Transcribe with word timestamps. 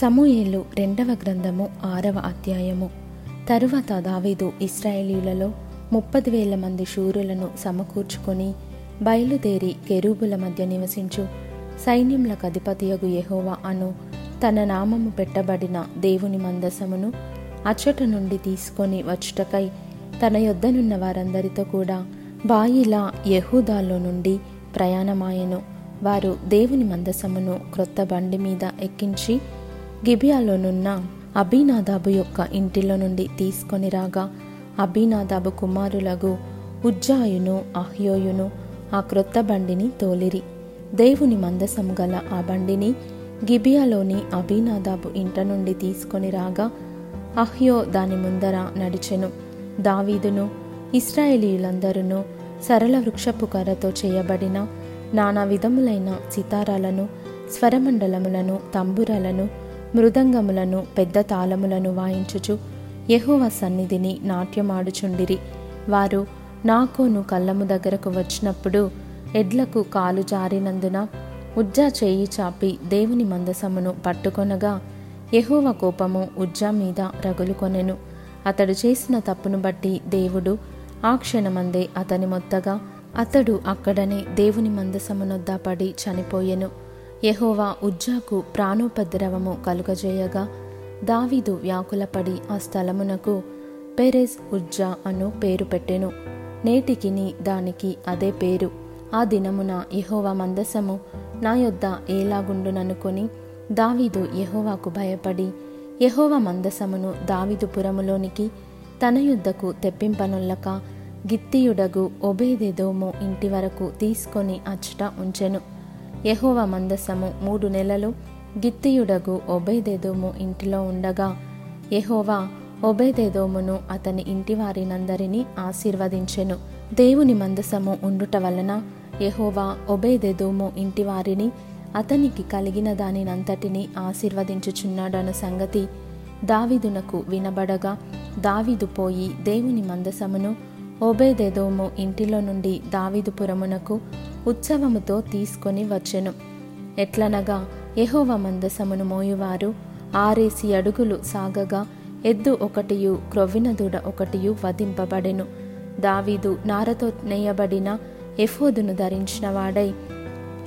సమూయేలు 0.00 0.64
రెండవ 0.78 1.16
గ్రంథము 1.24 1.68
ఆరవ 1.84 2.18
అధ్యాయము. 2.18 2.90
తరువాత 3.48 4.00
దావీదు 4.00 4.52
ఇస్రాయేలీలలో 4.62 5.52
ముప్పది 5.92 6.30
వేల 6.30 6.54
మంది 6.54 6.84
శూరులను 6.84 7.48
సమకూర్చుకొని 7.58 8.52
బయలుదేరి 9.02 9.76
కెరూబుల 9.88 10.36
మధ్య 10.36 10.64
నివసించు 10.64 11.26
సైన్యములకు 11.86 12.46
అధిపతియగు 12.46 13.06
యెహోవా 13.06 13.56
అను 13.66 13.94
తన 14.48 14.64
నామము 14.64 15.10
పెట్టబడిన 15.10 15.86
దేవుని 15.98 16.36
మందసమును 16.36 17.12
అచ్చట 17.66 18.02
నుండి 18.02 18.36
తీసుకొని 18.36 19.02
వచ్చుటకై 19.02 19.70
తన 20.26 20.36
యొద్దనున్న 20.36 20.96
వారందరితో 20.96 21.64
కూడా 21.64 22.06
బాయిలా 22.46 23.12
యహూదాలో 23.26 23.98
నుండి 23.98 24.38
ప్రయాణమాయెను. 24.76 25.62
వారు 26.02 26.36
దేవుని 26.48 26.84
మందసమును 26.84 27.60
క్రొత్త 27.74 28.02
బండి 28.02 28.38
మీద 28.38 28.70
ఎక్కించి 28.80 29.40
గిబియాలోనున్న 30.08 31.04
అబీనాదాబు 31.36 32.08
యొక్క 32.08 32.48
ఇంటిలో 32.52 32.96
నుండి 32.96 33.28
తీసుకొని 33.38 33.88
రాగా 33.88 34.30
అబీనాదాబు 34.78 35.50
కుమారులగు 35.50 36.36
ఉజ్జాయును 36.84 37.64
అహ్యోయును 37.76 38.50
ఆ 38.94 39.00
క్రొత్త 39.00 39.40
బండిని 39.40 39.90
తోలిరి. 40.00 40.42
దేవుని 40.94 41.36
మందసం 41.36 41.96
గల 42.00 42.20
ఆ 42.32 42.40
బండిని 42.40 42.90
గిబియాలోని 43.50 44.14
అబీనాదాబు 44.14 45.18
ఇంట 45.18 45.40
నుండి 45.40 45.74
తీసుకొని 45.74 46.30
రాగా 46.30 46.70
అహ్యో 47.38 47.84
దాని 47.84 48.16
ముందర 48.16 48.68
నడిచెను. 48.76 49.30
దావీదును 49.80 50.50
ఇస్రాయేలీయులందరూ 50.94 52.22
సరళ 52.68 52.98
వృక్షపు 52.98 53.46
కర్రతో 53.46 53.90
చేయబడిన 53.90 54.66
నానా 55.14 55.44
విధములైన 55.44 56.16
సితారాలను 56.32 57.08
స్వరమండలములను 57.58 58.58
తంబురలను 58.74 59.63
మృదంగములను 59.94 60.86
పెద్ద 60.98 61.18
తాళములను 61.18 61.94
వాయించుచు 61.94 62.58
యెహోవ 63.10 63.48
సన్నిధిని 63.48 64.18
నాట్యమాడుచుండిరి. 64.22 65.38
వారు 65.88 66.26
నాకోను 66.64 67.22
కళ్ళము 67.22 67.64
దగ్గరకు 67.64 68.10
వచ్చినప్పుడు 68.10 68.90
ఎడ్లకు 69.34 69.82
కాలు 69.82 70.22
జారినందున 70.22 71.06
ఉజ్జా 71.58 71.86
చేయి 71.86 72.28
చాపి 72.40 72.78
దేవుని 72.88 73.24
మందసమును 73.24 73.94
పట్టుకొనగా 74.06 74.80
యెహోవ 75.34 75.72
కోపము 75.72 76.28
ఉజ్జా 76.38 76.70
మీద 76.70 77.00
రగులుకొనెను. 77.00 77.96
అతడు 78.46 78.72
చేసిన 78.72 79.18
తప్పును 79.18 79.58
బట్టి 79.62 80.00
దేవుడు 80.08 80.58
ఆ 81.06 81.16
క్షణమందే 81.16 81.88
అతని 81.96 82.26
మొత్తగా 82.26 82.80
అతడు 83.18 83.60
అక్కడనే 83.66 84.24
దేవుని 84.34 84.68
మందసమునొద్దా 84.68 85.56
పడి 85.56 85.94
చనిపోయెను. 86.04 86.83
యహోవా 87.24 87.74
ఉజ్జాకు 87.82 88.42
ప్రాణోపద్రవము 88.56 89.58
కలుగజేయగా 89.66 90.48
దావీదు 91.04 91.52
వ్యాకులపడి 91.62 92.34
ఆ 92.50 92.58
స్థలమునకు 92.58 93.42
పెరెజ్ 93.98 94.54
ఉజ్జా 94.54 94.94
అను 95.06 95.32
పేరు 95.42 95.64
పెట్టెను. 95.64 96.12
నేటికిని 96.64 97.34
దానికి 97.42 97.96
అదే 98.08 98.30
పేరు. 98.30 98.70
ఆ 99.14 99.24
దినమున 99.24 99.82
యహోవా 99.94 100.32
మందసము 100.32 101.00
నా 101.42 101.54
యొద్ద 101.54 102.10
ఏలాగుండుననుకొని 102.10 103.28
దావీదు 103.72 104.28
యహోవాకు 104.34 104.90
భయపడి 104.90 105.50
యహోవా 106.02 106.38
మందసమును 106.38 107.14
దావీదు 107.24 107.66
పురములోనికి 107.66 108.48
తన 109.06 109.18
యుద్ధకు 109.18 109.72
తెప్పింపనుల్లక 109.82 110.68
గిత్తియుడగు 111.32 112.10
ఒబేదెదోమో 112.22 113.12
ఇంటి 113.22 113.48
వరకు 113.48 113.90
తీసుకొని 114.00 114.60
అచ్చట 114.68 115.10
ఉంచెను. 115.18 115.73
యహోవ 116.26 116.64
మందసము 116.64 117.34
మూడు 117.42 117.66
నెలలు 117.66 118.08
గిత్తియుడగు 118.56 119.40
ఒబేదెదోము 119.48 120.34
ఇంటిలో 120.40 120.82
ఉండగా 120.82 121.36
యహోవా 121.92 122.48
ఒబేదేదోమును 122.84 123.78
అతని 123.90 124.24
ఇంటి 124.28 124.54
వారినందరినీ 124.54 125.46
ఆశీర్వదించెను. 125.58 126.56
దేవుని 126.94 127.34
మందసము 127.34 127.98
ఉండుట 128.02 128.36
వలన 128.36 128.82
యహోవా 129.20 129.76
ఒబేదేదోము 129.88 130.72
ఇంటి 130.76 131.02
వారిని 131.02 131.50
అతనికి 131.96 132.42
కలిగిన 132.42 132.92
దానినంతటిని 132.92 133.88
ఆశీర్వదించుచున్నాడన్న 133.98 135.30
సంగతి 135.30 135.86
దావీదునకు 136.44 137.24
వినబడగా 137.28 137.98
దావీదు 138.38 138.86
పోయి 138.86 139.30
దేవుని 139.42 139.82
మందసమును 139.82 140.56
ఓబేదెదోము 141.02 141.90
ఇంటిలో 141.98 142.40
నుండి 142.40 142.80
దావీదుపురమునకు 142.88 144.00
ఉత్సవముతో 144.46 145.20
తీసుకొని 145.20 145.84
వచ్చెను. 145.84 146.32
ఎట్లనగా 146.98 147.68
యహోవ 147.98 148.36
మందసమును 148.36 149.04
మోయువారు 149.04 149.74
ఆరేసి 150.16 150.74
అడుగులు 150.74 151.18
సాగగా 151.24 151.86
ఎద్దు 152.26 152.58
ఒకటియు 152.62 153.18
క్రొవ్విన 153.30 153.72
దూడ 153.72 153.96
ఒకటియు 153.96 154.56
వధింపబడెను. 154.64 155.44
దావీదు 156.00 156.58
నారతో 156.66 157.12
నేయబడిన 157.24 157.98
ఎఫోదును 158.38 158.94
ధరించిన 158.94 159.50
వాడై 159.50 159.94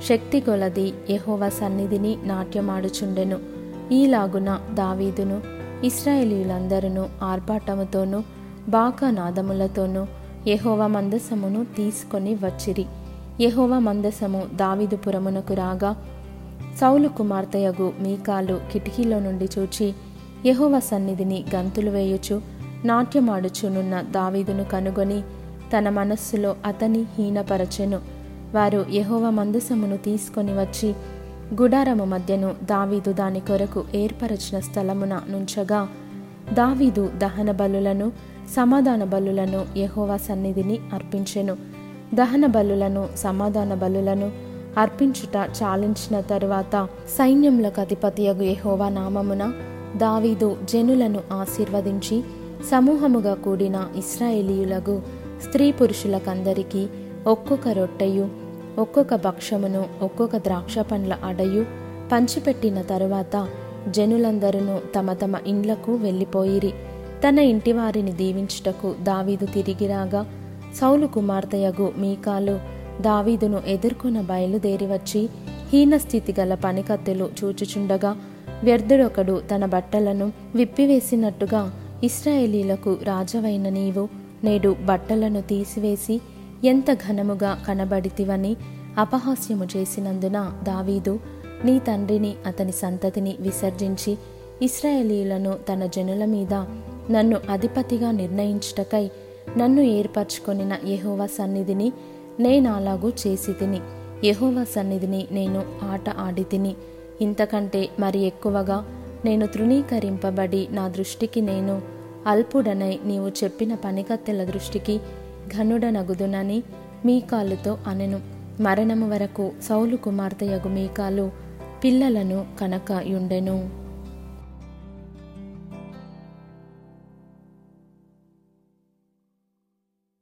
శక్తి 0.08 0.40
కొలది 0.40 0.92
యహోవ 1.10 1.48
సన్నిధిని 1.48 2.16
నాట్యమాడుచుండెను. 2.22 3.38
ఈలాగున 3.92 4.60
దావీదును 4.74 5.40
ఇస్రాయేలీలందరూ 5.84 7.06
ఆర్భాటముతోనూ 7.22 8.22
బాకా 8.68 9.10
నాదములతోనూ 9.10 10.06
యహోవ 10.46 10.86
మందసమును 10.86 11.64
తీసుకొని 11.64 12.34
వచ్చిరి. 12.34 12.86
యహోవ 13.40 13.78
మందసము 13.78 14.46
దావిదుపురమునకు 14.54 15.54
రాగా 15.54 15.96
సౌలు 16.80 17.08
కుమార్తెయగు 17.08 17.92
మీకాలు 18.00 18.60
కిటికీలో 18.72 19.18
నుండి 19.18 19.48
చూచి 19.58 19.94
యహోవ 20.46 20.80
సన్నిధిని 20.80 21.44
గంతులు 21.54 21.90
వేయుచు 21.90 22.40
నాట్యమాడుచునున్న 22.84 24.00
దావీదును 24.00 24.64
కనుగొని 24.64 25.22
తన 25.78 25.88
మనస్సులో 25.88 26.56
అతని 26.66 27.04
హీనపరచెను. 27.18 28.00
వారు 28.54 28.86
యహోవ 28.90 29.30
మందసమును 29.30 29.96
తీసుకొని 29.96 30.52
వచ్చి 30.52 30.94
గుడారము 31.62 32.04
మధ్యను 32.04 32.54
దావీదు 32.62 33.12
దాని 33.12 33.40
కొరకు 33.40 33.84
ఏర్పరచిన 33.94 34.60
స్థలమున 34.60 35.20
నుంచగా 35.28 35.88
దావీదు 36.52 37.10
దహన 37.18 37.50
బలులను 37.50 38.12
సమాధాన 38.56 39.04
బలులను 39.04 39.66
యహోవా 39.76 40.16
సన్నిధిని 40.16 40.78
అర్పించెను. 40.92 41.56
దహన 42.14 42.46
బలులను 42.46 43.08
సమాధాన 43.16 43.74
బలులను 43.74 44.32
అర్పించుట 44.78 45.48
చాలించిన 45.62 46.20
తరువాత 46.20 46.88
సైన్యములకు 47.18 47.80
అధిపతియగు 47.80 48.42
యహోవా 48.42 48.88
నామమున 48.88 49.52
దావీదు 49.96 50.56
జనులను 50.64 51.20
ఆశీర్వదించి 51.32 52.22
సమూహముగా 52.70 53.34
కూడిన 53.34 53.88
ఇస్రాయేలీయులకు 53.96 55.02
స్త్రీ 55.48 55.72
పురుషులకందరికీ 55.72 56.86
ఒక్కొక్క 57.26 57.68
రొట్టెయు 57.68 58.28
ఒక్కొక్క 58.78 59.14
భక్షమును 59.14 59.86
ఒక్కొక్క 60.02 60.36
ద్రాక్ష 60.36 60.78
పండ్ల 60.78 61.18
అడయు 61.24 61.64
పంచిపెట్టిన 62.12 62.82
తరువాత 62.82 63.48
జనులందరూ 63.88 64.78
తమ 64.96 65.12
తమ 65.12 65.34
ఇండ్లకు 65.46 65.94
వెళ్ళిపోయిరి. 65.94 66.72
తన 67.24 67.38
ఇంటి 67.48 67.72
వారిని 67.72 68.12
దీవించుటకు 68.12 68.88
దావీదు 69.02 69.46
తిరిగి 69.46 69.86
రాగా 69.86 70.20
సౌలు 70.74 71.06
కుమార్తెయగు 71.06 71.86
మీకాలు 71.98 72.56
దావీదును 73.00 73.58
ఎదుర్కొన 73.66 74.18
బయలుదేరి 74.20 74.86
వచ్చి 74.86 75.22
హీనస్థితి 75.72 76.32
గల 76.32 76.52
పనికత్తెలు 76.54 77.26
చూచుచుండగా 77.38 78.10
వ్యర్థుడొకడు 78.64 79.34
తన 79.50 79.64
బట్టలను 79.66 80.26
విప్పివేసినట్టుగా 80.54 81.62
ఇస్రాయేలీలకు 82.02 82.92
రాజవైన 83.02 83.68
నీవు 83.68 84.04
నేడు 84.44 84.70
బట్టలను 84.86 85.40
తీసివేసి 85.42 86.16
ఎంత 86.64 86.90
ఘనముగా 87.06 87.52
కనబడితివని 87.66 88.52
అపహాస్యము 88.98 89.66
చేసినందున 89.76 90.38
దావీదు 90.62 91.14
నీ 91.64 91.74
తండ్రిని 91.78 92.32
అతని 92.46 92.72
సంతతిని 92.72 93.32
విసర్జించి 93.40 94.12
ఇస్రాయేలీలను 94.62 95.52
తన 95.68 95.86
జనుల 95.86 96.24
మీద 96.24 96.54
నన్ను 97.10 97.40
అధిపతిగా 97.50 98.10
నిర్ణయించుటకై 98.10 99.10
నన్ను 99.56 99.80
ఏర్పరచుకొనిన 99.80 100.76
యెహోవా 100.86 101.26
సన్నిధిని 101.26 101.92
నేనాలాగూ 102.40 103.08
చేసి 103.08 103.52
తిని 103.52 103.80
యెహోవా 104.24 104.64
సన్నిధిని 104.64 105.28
నేను 105.32 105.64
ఆట 105.82 106.10
ఆడి 106.10 106.44
తిని 106.44 106.74
ఇంతకంటే 107.20 107.88
మరి 108.00 108.18
ఎక్కువగా 108.18 108.86
నేను 109.24 109.46
తృణీకరింపబడి 109.46 110.68
నా 110.70 110.88
దృష్టికి 110.88 111.40
నేను 111.40 111.82
అల్పుడనై 112.26 112.98
నీవు 113.04 113.28
చెప్పిన 113.28 113.74
పనికత్తెల 113.74 114.44
దృష్టికి 114.44 115.00
ఘనుడనగుదునని 115.56 116.62
మీకాలుతో 117.04 117.78
అనెను. 117.86 118.20
మరణము 118.60 119.10
వరకు 119.10 119.52
సౌలు 119.68 119.96
కుమార్తెయగు 119.96 120.68
మీకాలు 120.68 121.30
పిల్లలను 121.84 122.46
కనక 122.60 123.02
యుండెను. 123.06 123.87